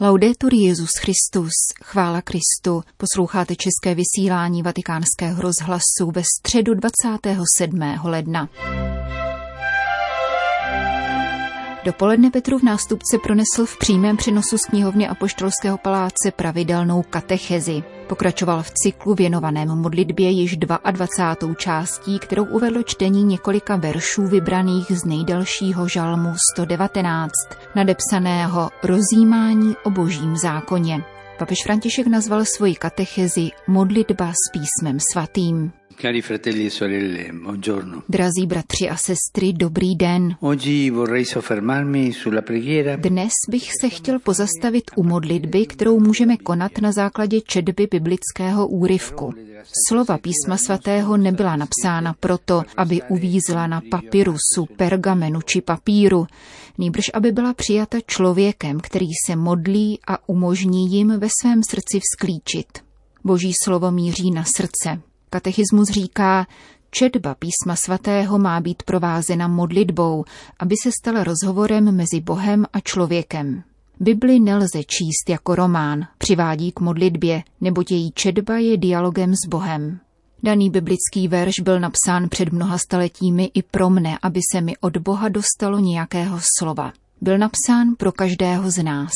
Laudetur 0.00 0.54
Jezus 0.54 0.90
Christus, 1.00 1.52
chvála 1.84 2.22
Kristu, 2.22 2.82
posloucháte 2.96 3.54
české 3.56 3.94
vysílání 3.94 4.62
vatikánského 4.62 5.42
rozhlasu 5.42 6.10
ve 6.14 6.22
středu 6.38 6.74
27. 6.74 7.80
ledna. 8.04 8.48
Dopoledne 11.84 12.30
Petrův 12.30 12.62
nástupce 12.62 13.18
pronesl 13.22 13.66
v 13.66 13.78
přímém 13.78 14.16
přenosu 14.16 14.58
z 14.58 14.64
knihovny 14.64 15.08
Apoštolského 15.08 15.78
paláce 15.78 16.30
pravidelnou 16.36 17.02
katechezi. 17.02 17.82
Pokračoval 18.06 18.62
v 18.62 18.70
cyklu 18.70 19.14
věnovaném 19.14 19.68
modlitbě 19.68 20.30
již 20.30 20.56
22. 20.56 21.54
částí, 21.54 22.18
kterou 22.18 22.44
uvedlo 22.44 22.82
čtení 22.82 23.24
několika 23.24 23.76
veršů 23.76 24.26
vybraných 24.26 24.92
z 24.92 25.04
nejdelšího 25.04 25.88
žalmu 25.88 26.34
119, 26.54 27.32
nadepsaného 27.74 28.70
Rozjímání 28.82 29.76
o 29.84 29.90
božím 29.90 30.36
zákoně. 30.36 31.04
Papež 31.38 31.58
František 31.64 32.06
nazval 32.06 32.44
svoji 32.44 32.74
katechezi 32.74 33.50
Modlitba 33.66 34.32
s 34.32 34.52
písmem 34.52 34.98
svatým. 35.12 35.72
Cari 35.96 36.22
fratelli 36.22 36.66
e 36.66 36.70
sorelle, 36.70 37.32
buongiorno. 37.32 38.02
Drazí 38.06 38.46
bratři 38.46 38.88
a 38.88 38.96
sestry, 38.96 39.52
dobrý 39.52 39.96
den. 39.96 40.36
Oggi 40.40 40.90
vorrei 40.90 41.24
soffermarmi 41.24 42.12
sulla 42.12 42.42
preghiera 42.42 42.96
Dnes 42.96 43.32
bych 43.50 43.70
se 43.80 43.88
chtěl 43.88 44.18
pozastavit 44.18 44.90
u 44.96 45.02
modlitby, 45.02 45.66
kterou 45.66 46.00
můžeme 46.00 46.36
konat 46.36 46.72
na 46.80 46.92
základě 46.92 47.40
četby 47.40 47.86
biblického 47.90 48.68
úryvku. 48.68 49.34
Slova 49.88 50.18
písma 50.18 50.56
svatého 50.56 51.16
nebyla 51.16 51.56
napsána 51.56 52.14
proto, 52.20 52.62
aby 52.76 53.00
uvízla 53.08 53.66
na 53.66 53.80
papyrusu, 53.90 54.66
pergamenu 54.76 55.40
či 55.42 55.60
papíru, 55.60 56.26
nýbrž 56.78 57.10
aby 57.14 57.32
byla 57.32 57.54
přijata 57.54 57.98
člověkem, 58.06 58.80
který 58.80 59.08
se 59.26 59.36
modlí 59.36 59.98
a 60.06 60.28
umožní 60.28 60.92
jim 60.92 61.18
ve 61.18 61.28
svém 61.40 61.62
srdci 61.62 62.00
vzklíčit. 62.00 62.66
Boží 63.24 63.52
slovo 63.64 63.90
míří 63.90 64.30
na 64.30 64.44
srdce. 64.44 65.13
Katechismus 65.34 65.88
říká, 65.88 66.46
četba 66.90 67.34
písma 67.34 67.76
svatého 67.76 68.38
má 68.38 68.60
být 68.60 68.82
provázena 68.82 69.48
modlitbou, 69.48 70.24
aby 70.58 70.74
se 70.82 70.90
stala 71.00 71.24
rozhovorem 71.24 71.96
mezi 71.96 72.20
Bohem 72.20 72.66
a 72.72 72.80
člověkem. 72.80 73.62
Bibli 74.00 74.40
nelze 74.40 74.84
číst 74.84 75.30
jako 75.30 75.54
román, 75.54 76.06
přivádí 76.18 76.72
k 76.72 76.80
modlitbě, 76.80 77.42
neboť 77.60 77.90
její 77.90 78.12
četba 78.14 78.58
je 78.58 78.76
dialogem 78.76 79.34
s 79.34 79.48
Bohem. 79.48 80.00
Daný 80.42 80.70
biblický 80.70 81.28
verš 81.28 81.60
byl 81.60 81.80
napsán 81.80 82.28
před 82.28 82.52
mnoha 82.52 82.78
staletími 82.78 83.50
i 83.54 83.62
pro 83.62 83.90
mne, 83.90 84.18
aby 84.22 84.40
se 84.52 84.60
mi 84.60 84.76
od 84.76 84.96
Boha 84.96 85.28
dostalo 85.28 85.78
nějakého 85.78 86.38
slova. 86.58 86.92
Byl 87.20 87.38
napsán 87.38 87.94
pro 87.98 88.12
každého 88.12 88.70
z 88.70 88.82
nás. 88.82 89.12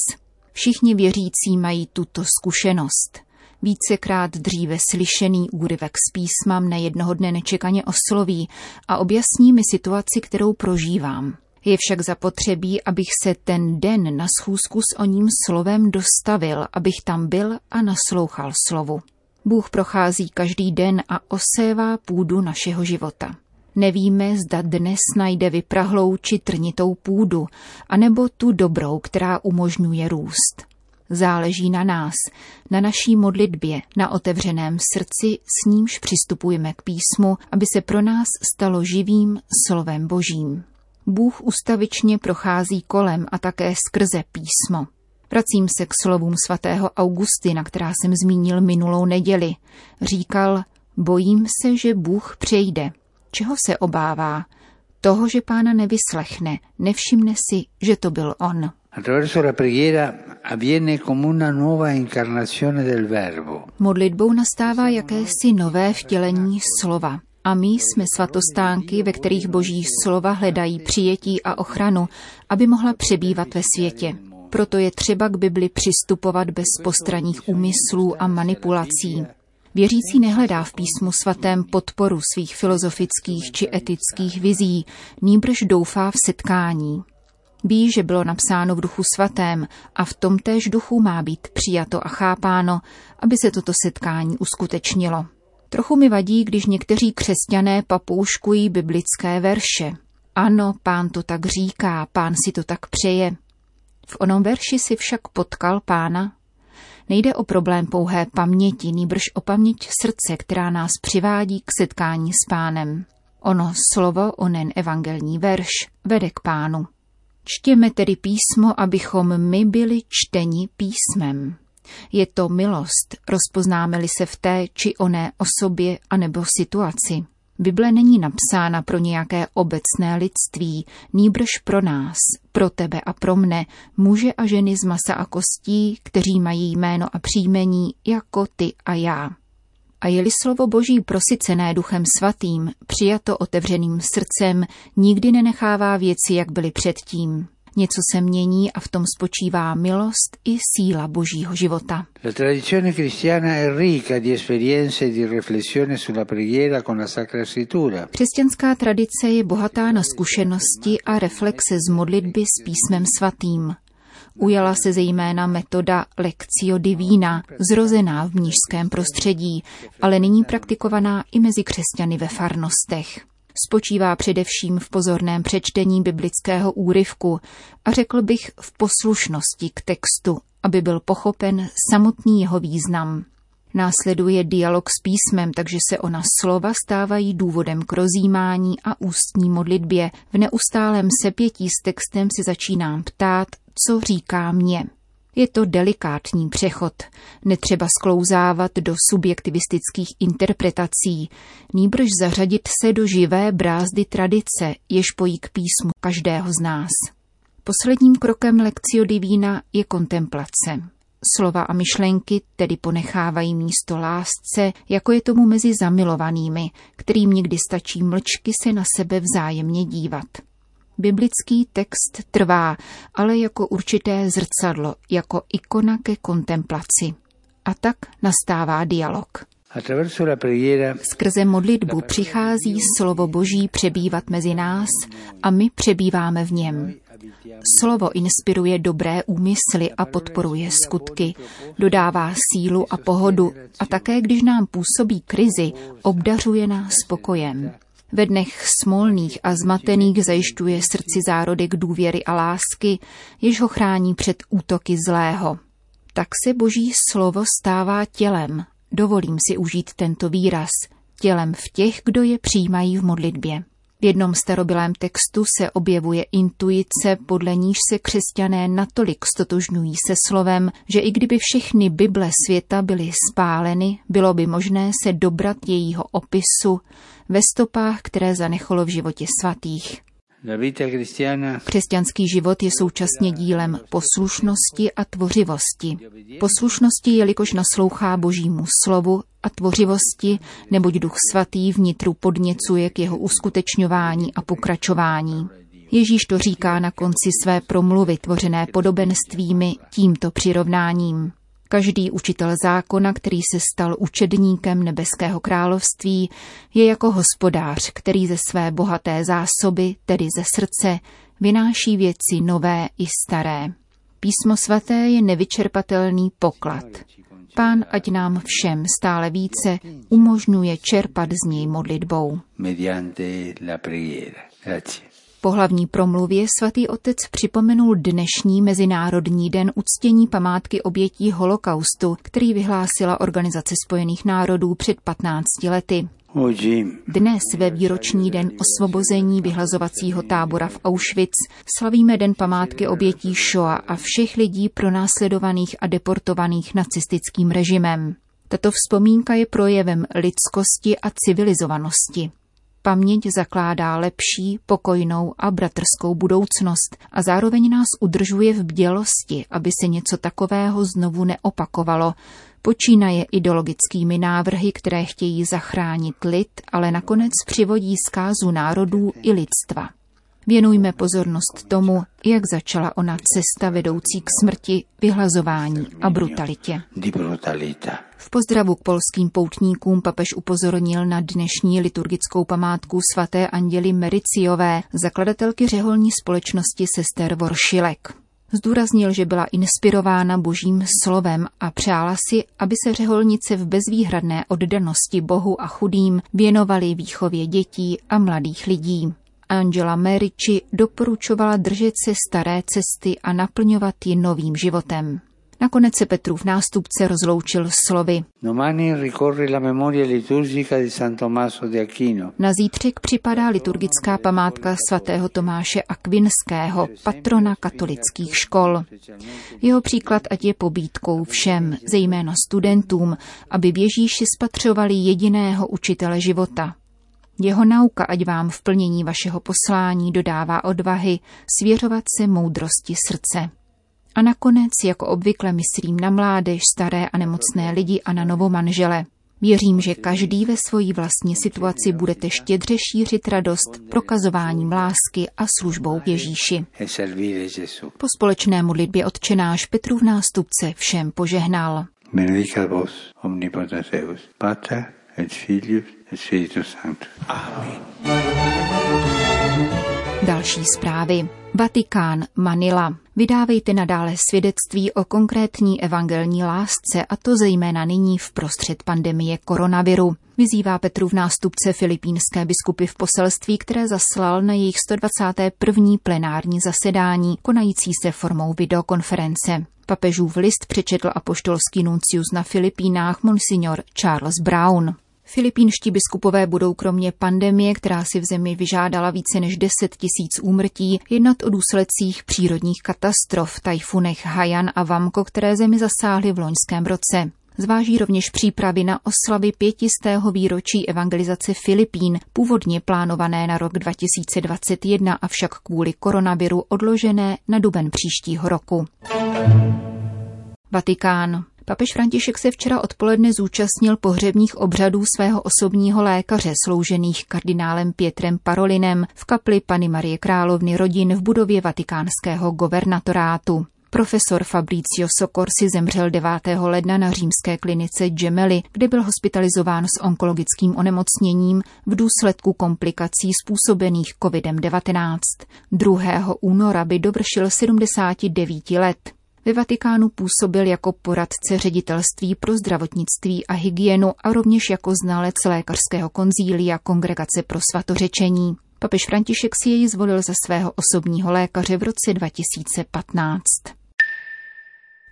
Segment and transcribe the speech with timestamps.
[0.53, 3.28] Všichni věřící mají tuto zkušenost.
[3.62, 8.48] Vícekrát dříve slyšený úryvek s písma mne jednoho dne nečekaně osloví
[8.89, 11.37] a objasní mi situaci, kterou prožívám.
[11.65, 17.28] Je však zapotřebí, abych se ten den na schůzku s oním slovem dostavil, abych tam
[17.28, 19.00] byl a naslouchal slovu.
[19.45, 23.37] Bůh prochází každý den a osévá půdu našeho života.
[23.77, 27.47] Nevíme, zda dnes najde vyprahlou či trnitou půdu,
[27.89, 30.67] anebo tu dobrou, která umožňuje růst.
[31.11, 32.14] Záleží na nás,
[32.70, 38.27] na naší modlitbě, na otevřeném srdci, s nímž přistupujeme k písmu, aby se pro nás
[38.55, 40.65] stalo živým slovem božím.
[41.06, 44.87] Bůh ustavičně prochází kolem a také skrze písmo.
[45.31, 49.55] Vracím se k slovům svatého Augustina, která jsem zmínil minulou neděli.
[50.00, 50.62] Říkal,
[50.97, 52.91] bojím se, že Bůh přejde.
[53.31, 54.44] Čeho se obává?
[55.00, 58.71] Toho, že pána nevyslechne, nevšimne si, že to byl on.
[63.78, 67.19] Modlitbou nastává jakési nové vtělení slova.
[67.44, 72.08] A my jsme svatostánky, ve kterých boží slova hledají přijetí a ochranu,
[72.48, 74.14] aby mohla přebývat ve světě.
[74.50, 79.26] Proto je třeba k Bibli přistupovat bez postranních úmyslů a manipulací.
[79.75, 84.87] Věřící nehledá v písmu svatém podporu svých filozofických či etických vizí,
[85.22, 87.03] nýbrž doufá v setkání.
[87.64, 92.06] Ví, že bylo napsáno v duchu svatém a v tom též duchu má být přijato
[92.06, 92.80] a chápáno,
[93.19, 95.26] aby se toto setkání uskutečnilo.
[95.69, 99.92] Trochu mi vadí, když někteří křesťané papouškují biblické verše.
[100.34, 103.30] Ano, pán to tak říká, pán si to tak přeje.
[104.08, 106.32] V onom verši si však potkal pána.
[107.08, 112.48] Nejde o problém pouhé paměti, nýbrž o paměť srdce, která nás přivádí k setkání s
[112.48, 113.04] pánem.
[113.40, 115.69] Ono slovo, onen evangelní verš,
[116.04, 116.86] vede k pánu.
[117.50, 121.56] Čtěme tedy písmo, abychom my byli čteni písmem.
[122.12, 127.25] Je to milost, rozpoznáme-li se v té či oné osobě anebo situaci.
[127.58, 132.16] Bible není napsána pro nějaké obecné lidství, nýbrž pro nás,
[132.53, 133.66] pro tebe a pro mne,
[133.97, 138.94] muže a ženy z masa a kostí, kteří mají jméno a příjmení jako ty a
[138.94, 139.31] já.
[140.00, 144.64] A je-li slovo Boží prosycené duchem svatým, přijato otevřeným srdcem,
[144.97, 147.48] nikdy nenechává věci, jak byly předtím.
[147.76, 152.06] Něco se mění a v tom spočívá milost i síla božího života.
[152.25, 152.32] E.
[158.10, 163.75] Křesťanská tradice je bohatá na zkušenosti a reflexe z modlitby s písmem svatým.
[164.38, 169.64] Ujala se zejména metoda Lectio Divina, zrozená v mnížském prostředí,
[170.00, 173.20] ale nyní praktikovaná i mezi křesťany ve farnostech.
[173.67, 177.40] Spočívá především v pozorném přečtení biblického úryvku
[177.85, 183.25] a řekl bych v poslušnosti k textu, aby byl pochopen samotný jeho význam.
[183.75, 190.11] Následuje dialog s písmem, takže se ona slova stávají důvodem k rozjímání a ústní modlitbě.
[190.32, 193.49] V neustálém sepětí s textem si začínám ptát,
[193.86, 194.84] co říká mě.
[195.36, 196.92] Je to delikátní přechod,
[197.44, 201.30] netřeba sklouzávat do subjektivistických interpretací,
[201.75, 206.88] nýbrž zařadit se do živé brázdy tradice, jež pojí k písmu každého z nás.
[207.64, 210.82] Posledním krokem Lectio Divina je kontemplace.
[211.36, 218.02] Slova a myšlenky tedy ponechávají místo lásce, jako je tomu mezi zamilovanými, kterým někdy stačí
[218.02, 220.26] mlčky se na sebe vzájemně dívat.
[220.99, 222.77] Biblický text trvá,
[223.15, 227.15] ale jako určité zrcadlo, jako ikona ke kontemplaci.
[227.65, 229.29] A tak nastává dialog.
[231.03, 234.89] Skrze modlitbu přichází slovo Boží přebývat mezi nás
[235.43, 236.95] a my přebýváme v něm.
[237.81, 241.35] Slovo inspiruje dobré úmysly a podporuje skutky,
[241.79, 245.73] dodává sílu a pohodu a také, když nám působí krizi,
[246.03, 247.75] obdařuje nás spokojem.
[248.12, 252.99] Ve dnech smolných a zmatených zajišťuje srdci zárodek důvěry a lásky,
[253.40, 255.58] jež ho chrání před útoky zlého.
[256.12, 258.64] Tak se boží slovo stává tělem.
[258.93, 260.69] Dovolím si užít tento výraz.
[261.20, 263.64] Tělem v těch, kdo je přijímají v modlitbě.
[264.03, 270.71] V jednom starobylém textu se objevuje intuice, podle níž se křesťané natolik stotožňují se slovem,
[270.89, 276.81] že i kdyby všechny Bible světa byly spáleny, bylo by možné se dobrat jejího opisu
[277.29, 280.07] ve stopách, které zanechalo v životě svatých.
[281.64, 285.96] Křesťanský život je současně dílem poslušnosti a tvořivosti.
[286.40, 290.38] Poslušnosti, jelikož naslouchá božímu slovu a tvořivosti,
[290.70, 295.49] neboť duch svatý vnitru podněcuje k jeho uskutečňování a pokračování.
[295.90, 301.32] Ježíš to říká na konci své promluvy tvořené podobenstvími tímto přirovnáním.
[301.69, 306.31] Každý učitel zákona, který se stal učedníkem nebeského království,
[306.75, 310.99] je jako hospodář, který ze své bohaté zásoby, tedy ze srdce,
[311.41, 313.73] vynáší věci nové i staré.
[314.20, 316.85] Písmo svaté je nevyčerpatelný poklad.
[317.55, 319.79] Pán ať nám všem stále více
[320.09, 322.41] umožňuje čerpat z něj modlitbou.
[322.59, 324.43] Mediante la preghiera.
[324.64, 325.07] Grazie.
[325.40, 333.20] Po hlavní promluvě svatý otec připomenul dnešní Mezinárodní den uctění památky obětí holokaustu, který vyhlásila
[333.20, 336.08] Organizace spojených národů před 15 lety.
[337.08, 341.37] Dnes ve výroční den osvobození vyhlazovacího tábora v Auschwitz
[341.79, 348.14] slavíme den památky obětí Shoah a všech lidí pronásledovaných a deportovaných nacistickým režimem.
[348.49, 352.31] Tato vzpomínka je projevem lidskosti a civilizovanosti.
[352.82, 359.88] Paměť zakládá lepší, pokojnou a bratrskou budoucnost a zároveň nás udržuje v bdělosti, aby se
[359.88, 362.14] něco takového znovu neopakovalo.
[362.62, 369.98] Počínaje ideologickými návrhy, které chtějí zachránit lid, ale nakonec přivodí zkázu národů i lidstva.
[370.49, 376.83] Věnujme pozornost tomu, jak začala ona cesta vedoucí k smrti, vyhlazování a brutalitě.
[378.17, 385.67] V pozdravu k polským poutníkům papež upozornil na dnešní liturgickou památku svaté Anděly Mericiové, zakladatelky
[385.67, 388.15] řeholní společnosti sester Voršilek.
[388.53, 395.21] Zdůraznil, že byla inspirována božím slovem a přála si, aby se řeholnice v bezvýhradné oddanosti
[395.21, 399.15] Bohu a chudým věnovaly výchově dětí a mladých lidí.
[399.49, 405.21] Angela Merici doporučovala držet se staré cesty a naplňovat ji novým životem.
[405.61, 408.25] Nakonec se Petrův nástupce rozloučil slovy.
[412.39, 418.83] Na zítřek připadá liturgická památka svatého Tomáše Akvinského, patrona katolických škol.
[419.62, 423.17] Jeho příklad ať je pobídkou všem, zejména studentům,
[423.50, 426.75] aby v Ježíši spatřovali jediného učitele života,
[427.40, 431.18] jeho nauka, ať vám v plnění vašeho poslání dodává odvahy
[431.59, 433.50] svěřovat se moudrosti srdce.
[434.14, 439.04] A nakonec, jako obvykle, myslím na mládež, staré a nemocné lidi a na novomanžele.
[439.40, 446.00] Věřím, že každý ve svojí vlastní situaci budete štědře šířit radost prokazováním lásky a službou
[446.07, 446.66] Ježíši.
[447.99, 451.85] Po společné modlitbě odčenáš Petru v nástupce všem požehnal.
[452.12, 452.90] Benedicat vos,
[453.23, 453.87] omnipotens
[454.38, 455.85] Pater et Filius
[456.15, 457.09] Spiritus Sanctus.
[457.29, 457.88] Amen.
[460.23, 461.29] Další zprávy.
[461.55, 462.97] Vatikán, Manila.
[463.17, 470.17] Vydávejte nadále svědectví o konkrétní evangelní lásce, a to zejména nyní v prostřed pandemie koronaviru.
[470.38, 475.97] Vyzývá Petru v nástupce filipínské biskupy v poselství, které zaslal na jejich 121.
[476.03, 479.67] plenární zasedání, konající se formou videokonference.
[479.87, 484.95] Papežův list přečetl apoštolský nuncius na Filipínách monsignor Charles Brown.
[485.30, 491.00] Filipínští biskupové budou kromě pandemie, která si v zemi vyžádala více než 10 tisíc úmrtí,
[491.11, 497.30] jednat o důsledcích přírodních katastrof, tajfunech Hajan a Vamko, které zemi zasáhly v loňském roce.
[497.58, 505.58] Zváží rovněž přípravy na oslavy pětistého výročí evangelizace Filipín, původně plánované na rok 2021, avšak
[505.58, 508.85] kvůli koronaviru odložené na duben příštího roku.
[510.73, 511.44] Vatikán.
[511.68, 519.06] Papež František se včera odpoledne zúčastnil pohřebních obřadů svého osobního lékaře, sloužených kardinálem Pietrem Parolinem
[519.14, 523.66] v kapli Pany Marie Královny rodin v budově vatikánského governatorátu.
[523.90, 526.30] Profesor Fabricio Socorsi zemřel 9.
[526.56, 534.14] ledna na římské klinice Gemelli, kde byl hospitalizován s onkologickým onemocněním v důsledku komplikací způsobených
[534.22, 535.18] COVID-19.
[535.72, 536.34] 2.
[536.40, 539.17] února by dovršil 79 let.
[539.49, 546.09] Ve Vatikánu působil jako poradce ředitelství pro zdravotnictví a hygienu a rovněž jako znalec lékařského
[546.09, 548.57] konzília Kongregace pro svatořečení.
[548.78, 553.43] Papež František si jej zvolil za svého osobního lékaře v roce 2015.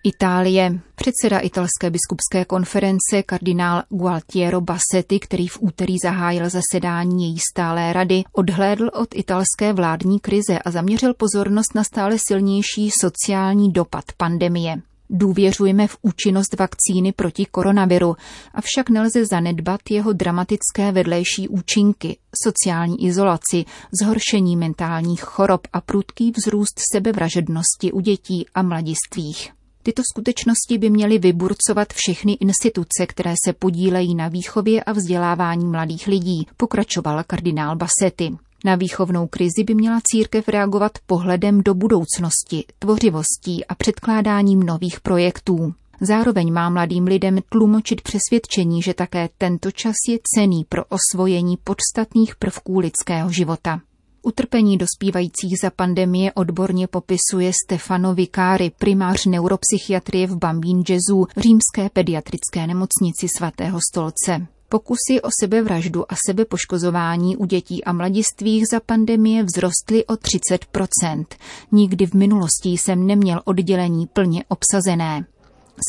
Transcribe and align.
Itálie. 0.06 0.80
Předseda 0.94 1.38
italské 1.38 1.90
biskupské 1.90 2.44
konference 2.44 3.22
kardinál 3.26 3.82
Gualtiero 3.88 4.60
Bassetti, 4.60 5.20
který 5.20 5.48
v 5.48 5.58
úterý 5.60 5.94
zahájil 6.02 6.50
zasedání 6.50 7.24
její 7.24 7.38
stálé 7.52 7.92
rady, 7.92 8.22
odhlédl 8.32 8.90
od 8.94 9.08
italské 9.14 9.72
vládní 9.72 10.20
krize 10.20 10.58
a 10.58 10.70
zaměřil 10.70 11.14
pozornost 11.14 11.74
na 11.74 11.84
stále 11.84 12.16
silnější 12.28 12.90
sociální 13.00 13.72
dopad 13.72 14.04
pandemie. 14.16 14.76
Důvěřujeme 15.10 15.86
v 15.88 15.96
účinnost 16.02 16.54
vakcíny 16.58 17.12
proti 17.12 17.46
koronaviru, 17.46 18.16
avšak 18.54 18.90
nelze 18.90 19.26
zanedbat 19.26 19.80
jeho 19.90 20.12
dramatické 20.12 20.92
vedlejší 20.92 21.48
účinky, 21.48 22.16
sociální 22.44 23.04
izolaci, 23.04 23.64
zhoršení 24.02 24.56
mentálních 24.56 25.22
chorob 25.22 25.60
a 25.72 25.80
prudký 25.80 26.32
vzrůst 26.36 26.80
sebevražednosti 26.92 27.92
u 27.92 28.00
dětí 28.00 28.46
a 28.54 28.62
mladistvých. 28.62 29.55
Tyto 29.86 30.02
skutečnosti 30.12 30.78
by 30.78 30.90
měly 30.90 31.18
vyburcovat 31.18 31.92
všechny 31.92 32.32
instituce, 32.32 33.06
které 33.08 33.34
se 33.46 33.52
podílejí 33.52 34.14
na 34.14 34.28
výchově 34.28 34.84
a 34.84 34.92
vzdělávání 34.92 35.66
mladých 35.66 36.06
lidí, 36.06 36.46
pokračoval 36.56 37.24
kardinál 37.26 37.76
Bassetti. 37.76 38.36
Na 38.64 38.74
výchovnou 38.74 39.26
krizi 39.26 39.64
by 39.64 39.74
měla 39.74 40.00
církev 40.04 40.48
reagovat 40.48 40.92
pohledem 41.06 41.62
do 41.62 41.74
budoucnosti, 41.74 42.64
tvořivostí 42.78 43.66
a 43.66 43.74
předkládáním 43.74 44.62
nových 44.62 45.00
projektů. 45.00 45.74
Zároveň 46.00 46.52
má 46.52 46.70
mladým 46.70 47.04
lidem 47.04 47.38
tlumočit 47.48 48.00
přesvědčení, 48.00 48.82
že 48.82 48.94
také 48.94 49.28
tento 49.38 49.70
čas 49.70 49.94
je 50.08 50.18
cený 50.34 50.64
pro 50.68 50.82
osvojení 50.84 51.56
podstatných 51.64 52.36
prvků 52.36 52.78
lidského 52.78 53.30
života. 53.30 53.80
Utrpení 54.26 54.78
dospívajících 54.78 55.58
za 55.62 55.70
pandemie 55.70 56.32
odborně 56.32 56.86
popisuje 56.86 57.52
Stefano 57.64 58.14
Vikáry, 58.14 58.72
primář 58.78 59.26
neuropsychiatrie 59.26 60.26
v 60.26 60.36
Bambín 60.36 60.82
Jezu, 60.88 61.26
římské 61.36 61.90
pediatrické 61.92 62.66
nemocnici 62.66 63.28
svatého 63.36 63.78
stolce. 63.92 64.46
Pokusy 64.68 65.22
o 65.22 65.28
sebevraždu 65.40 66.12
a 66.12 66.14
sebepoškozování 66.26 67.36
u 67.36 67.46
dětí 67.46 67.84
a 67.84 67.92
mladistvých 67.92 68.64
za 68.72 68.80
pandemie 68.80 69.44
vzrostly 69.44 70.06
o 70.06 70.12
30%. 70.12 71.24
Nikdy 71.72 72.06
v 72.06 72.14
minulosti 72.14 72.70
jsem 72.70 73.06
neměl 73.06 73.42
oddělení 73.44 74.06
plně 74.06 74.44
obsazené. 74.48 75.24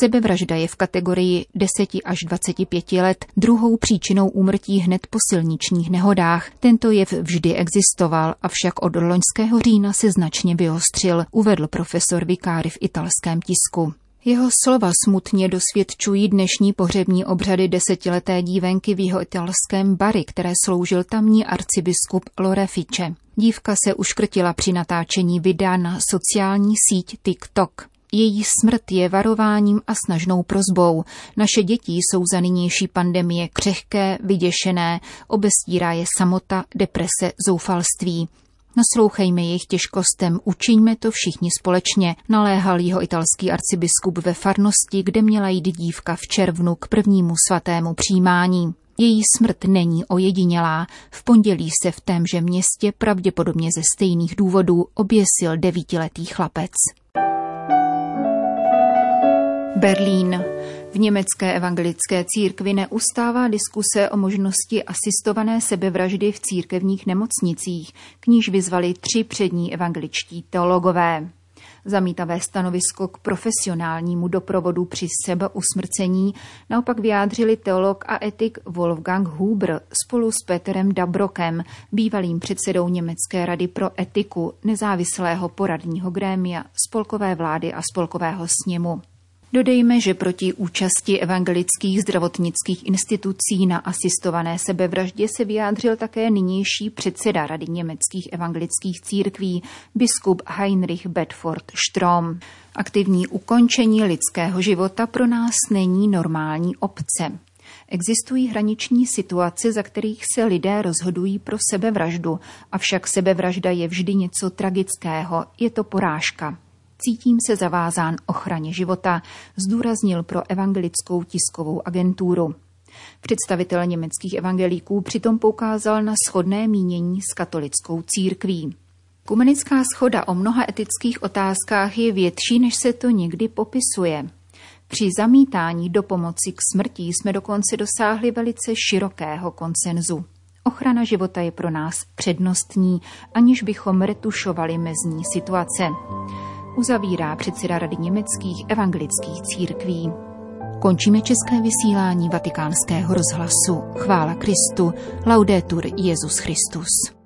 Sebevražda 0.00 0.56
je 0.56 0.68
v 0.68 0.76
kategorii 0.76 1.46
10 1.54 1.70
až 2.04 2.18
25 2.26 2.92
let 2.92 3.24
druhou 3.36 3.76
příčinou 3.76 4.28
úmrtí 4.28 4.78
hned 4.78 5.06
po 5.06 5.18
silničních 5.30 5.90
nehodách. 5.90 6.50
Tento 6.60 6.90
jev 6.90 7.12
vždy 7.12 7.54
existoval, 7.54 8.34
avšak 8.42 8.82
od 8.82 8.96
loňského 8.96 9.60
října 9.60 9.92
se 9.92 10.10
značně 10.10 10.54
vyostřil, 10.54 11.24
uvedl 11.30 11.66
profesor 11.66 12.24
Vikáry 12.24 12.70
v 12.70 12.78
italském 12.80 13.40
tisku. 13.40 13.94
Jeho 14.24 14.48
slova 14.64 14.90
smutně 15.04 15.48
dosvědčují 15.48 16.28
dnešní 16.28 16.72
pohřební 16.72 17.24
obřady 17.24 17.68
desetileté 17.68 18.42
dívenky 18.42 18.94
v 18.94 19.00
jeho 19.00 19.22
italském 19.22 19.96
Bari, 19.96 20.24
které 20.24 20.52
sloužil 20.64 21.04
tamní 21.04 21.46
arcibiskup 21.46 22.24
Lorefice. 22.40 23.14
Dívka 23.36 23.74
se 23.84 23.94
uškrtila 23.94 24.52
při 24.52 24.72
natáčení 24.72 25.40
videa 25.40 25.76
na 25.76 25.98
sociální 26.10 26.74
síť 26.88 27.18
TikTok. 27.22 27.88
Její 28.12 28.44
smrt 28.44 28.82
je 28.90 29.08
varováním 29.08 29.80
a 29.86 29.92
snažnou 30.06 30.42
prozbou. 30.42 31.04
Naše 31.36 31.62
děti 31.62 31.92
jsou 31.92 32.22
za 32.32 32.40
nynější 32.40 32.88
pandemie 32.88 33.48
křehké, 33.48 34.18
vyděšené, 34.24 35.00
obestírá 35.28 35.92
je 35.92 36.04
samota, 36.18 36.64
deprese, 36.74 37.32
zoufalství. 37.46 38.28
Naslouchejme 38.76 39.42
jejich 39.42 39.66
těžkostem, 39.66 40.40
učiňme 40.44 40.96
to 40.96 41.10
všichni 41.10 41.50
společně, 41.58 42.16
naléhal 42.28 42.80
jeho 42.80 43.02
italský 43.02 43.50
arcibiskup 43.50 44.18
ve 44.18 44.34
farnosti, 44.34 45.02
kde 45.02 45.22
měla 45.22 45.48
jít 45.48 45.76
dívka 45.76 46.16
v 46.16 46.20
červnu 46.20 46.74
k 46.74 46.88
prvnímu 46.88 47.34
svatému 47.48 47.94
přijímání. 47.94 48.74
Její 48.98 49.22
smrt 49.36 49.64
není 49.64 50.04
ojedinělá. 50.04 50.86
V 51.10 51.24
pondělí 51.24 51.70
se 51.82 51.90
v 51.90 52.00
témže 52.00 52.40
městě 52.40 52.92
pravděpodobně 52.98 53.70
ze 53.76 53.82
stejných 53.94 54.36
důvodů 54.36 54.86
oběsil 54.94 55.56
devítiletý 55.56 56.24
chlapec. 56.24 56.70
Berlín. 59.78 60.44
V 60.92 60.98
německé 60.98 61.54
evangelické 61.54 62.24
církvi 62.28 62.72
neustává 62.72 63.48
diskuse 63.48 64.10
o 64.10 64.16
možnosti 64.16 64.84
asistované 64.84 65.60
sebevraždy 65.60 66.32
v 66.32 66.40
církevních 66.40 67.06
nemocnicích, 67.06 67.92
k 68.20 68.26
níž 68.26 68.48
vyzvali 68.48 68.94
tři 68.94 69.24
přední 69.24 69.74
evangeličtí 69.74 70.44
teologové. 70.50 71.28
Zamítavé 71.84 72.40
stanovisko 72.40 73.08
k 73.08 73.18
profesionálnímu 73.18 74.28
doprovodu 74.28 74.84
při 74.84 75.06
sebeusmrcení 75.26 76.34
naopak 76.70 77.00
vyjádřili 77.00 77.56
teolog 77.56 78.04
a 78.08 78.24
etik 78.24 78.58
Wolfgang 78.66 79.28
Huber 79.28 79.80
spolu 80.04 80.32
s 80.32 80.44
Peterem 80.46 80.94
Dabrokem, 80.94 81.62
bývalým 81.92 82.40
předsedou 82.40 82.88
Německé 82.88 83.46
rady 83.46 83.68
pro 83.68 84.00
etiku, 84.00 84.54
nezávislého 84.64 85.48
poradního 85.48 86.10
grémia, 86.10 86.64
spolkové 86.88 87.34
vlády 87.34 87.72
a 87.72 87.80
spolkového 87.92 88.46
sněmu. 88.62 89.02
Dodejme, 89.52 90.00
že 90.00 90.14
proti 90.14 90.52
účasti 90.52 91.20
evangelických 91.20 92.00
zdravotnických 92.02 92.86
institucí 92.86 93.66
na 93.66 93.78
asistované 93.78 94.58
sebevraždě 94.58 95.26
se 95.36 95.44
vyjádřil 95.44 95.96
také 95.96 96.30
nynější 96.30 96.90
předseda 96.90 97.46
Rady 97.46 97.66
německých 97.68 98.28
evangelických 98.32 99.00
církví, 99.00 99.62
biskup 99.94 100.42
Heinrich 100.46 101.06
Bedford 101.06 101.72
Strom. 101.88 102.38
Aktivní 102.76 103.26
ukončení 103.26 104.04
lidského 104.04 104.62
života 104.62 105.06
pro 105.06 105.26
nás 105.26 105.54
není 105.70 106.08
normální 106.08 106.76
obce. 106.76 107.38
Existují 107.88 108.48
hraniční 108.48 109.06
situace, 109.06 109.72
za 109.72 109.82
kterých 109.82 110.24
se 110.34 110.44
lidé 110.44 110.82
rozhodují 110.82 111.38
pro 111.38 111.56
sebevraždu, 111.70 112.40
avšak 112.72 113.06
sebevražda 113.06 113.70
je 113.70 113.88
vždy 113.88 114.14
něco 114.14 114.50
tragického, 114.50 115.44
je 115.60 115.70
to 115.70 115.84
porážka. 115.84 116.58
Cítím 117.00 117.36
se 117.46 117.56
zavázán 117.56 118.16
ochraně 118.26 118.72
života, 118.72 119.22
zdůraznil 119.56 120.22
pro 120.22 120.50
evangelickou 120.50 121.22
tiskovou 121.22 121.88
agenturu. 121.88 122.54
Představitel 123.20 123.86
německých 123.86 124.34
evangelíků 124.34 125.00
přitom 125.00 125.38
poukázal 125.38 126.02
na 126.02 126.14
shodné 126.28 126.68
mínění 126.68 127.20
s 127.22 127.34
katolickou 127.34 128.02
církví. 128.06 128.76
Kumenická 129.26 129.82
schoda 129.94 130.28
o 130.28 130.34
mnoha 130.34 130.64
etických 130.68 131.22
otázkách 131.22 131.98
je 131.98 132.12
větší, 132.12 132.58
než 132.60 132.74
se 132.74 132.92
to 132.92 133.10
někdy 133.10 133.48
popisuje. 133.48 134.30
Při 134.88 135.08
zamítání 135.18 135.90
do 135.90 136.02
pomoci 136.02 136.52
k 136.52 136.58
smrti 136.72 137.02
jsme 137.02 137.32
dokonce 137.32 137.76
dosáhli 137.76 138.30
velice 138.30 138.74
širokého 138.90 139.50
konsenzu. 139.50 140.24
Ochrana 140.64 141.04
života 141.04 141.40
je 141.40 141.50
pro 141.50 141.70
nás 141.70 141.94
přednostní, 142.14 143.00
aniž 143.34 143.62
bychom 143.62 144.02
retušovali 144.02 144.78
mezní 144.78 145.22
situace 145.32 145.84
uzavírá 146.78 147.36
předseda 147.36 147.78
Rady 147.78 147.96
německých 147.96 148.64
evangelických 148.68 149.42
církví. 149.42 150.12
Končíme 150.80 151.20
české 151.20 151.62
vysílání 151.62 152.28
vatikánského 152.28 153.14
rozhlasu. 153.14 153.82
Chvála 153.96 154.34
Kristu, 154.34 154.92
laudetur 155.26 155.86
Jezus 155.96 156.38
Christus. 156.38 157.17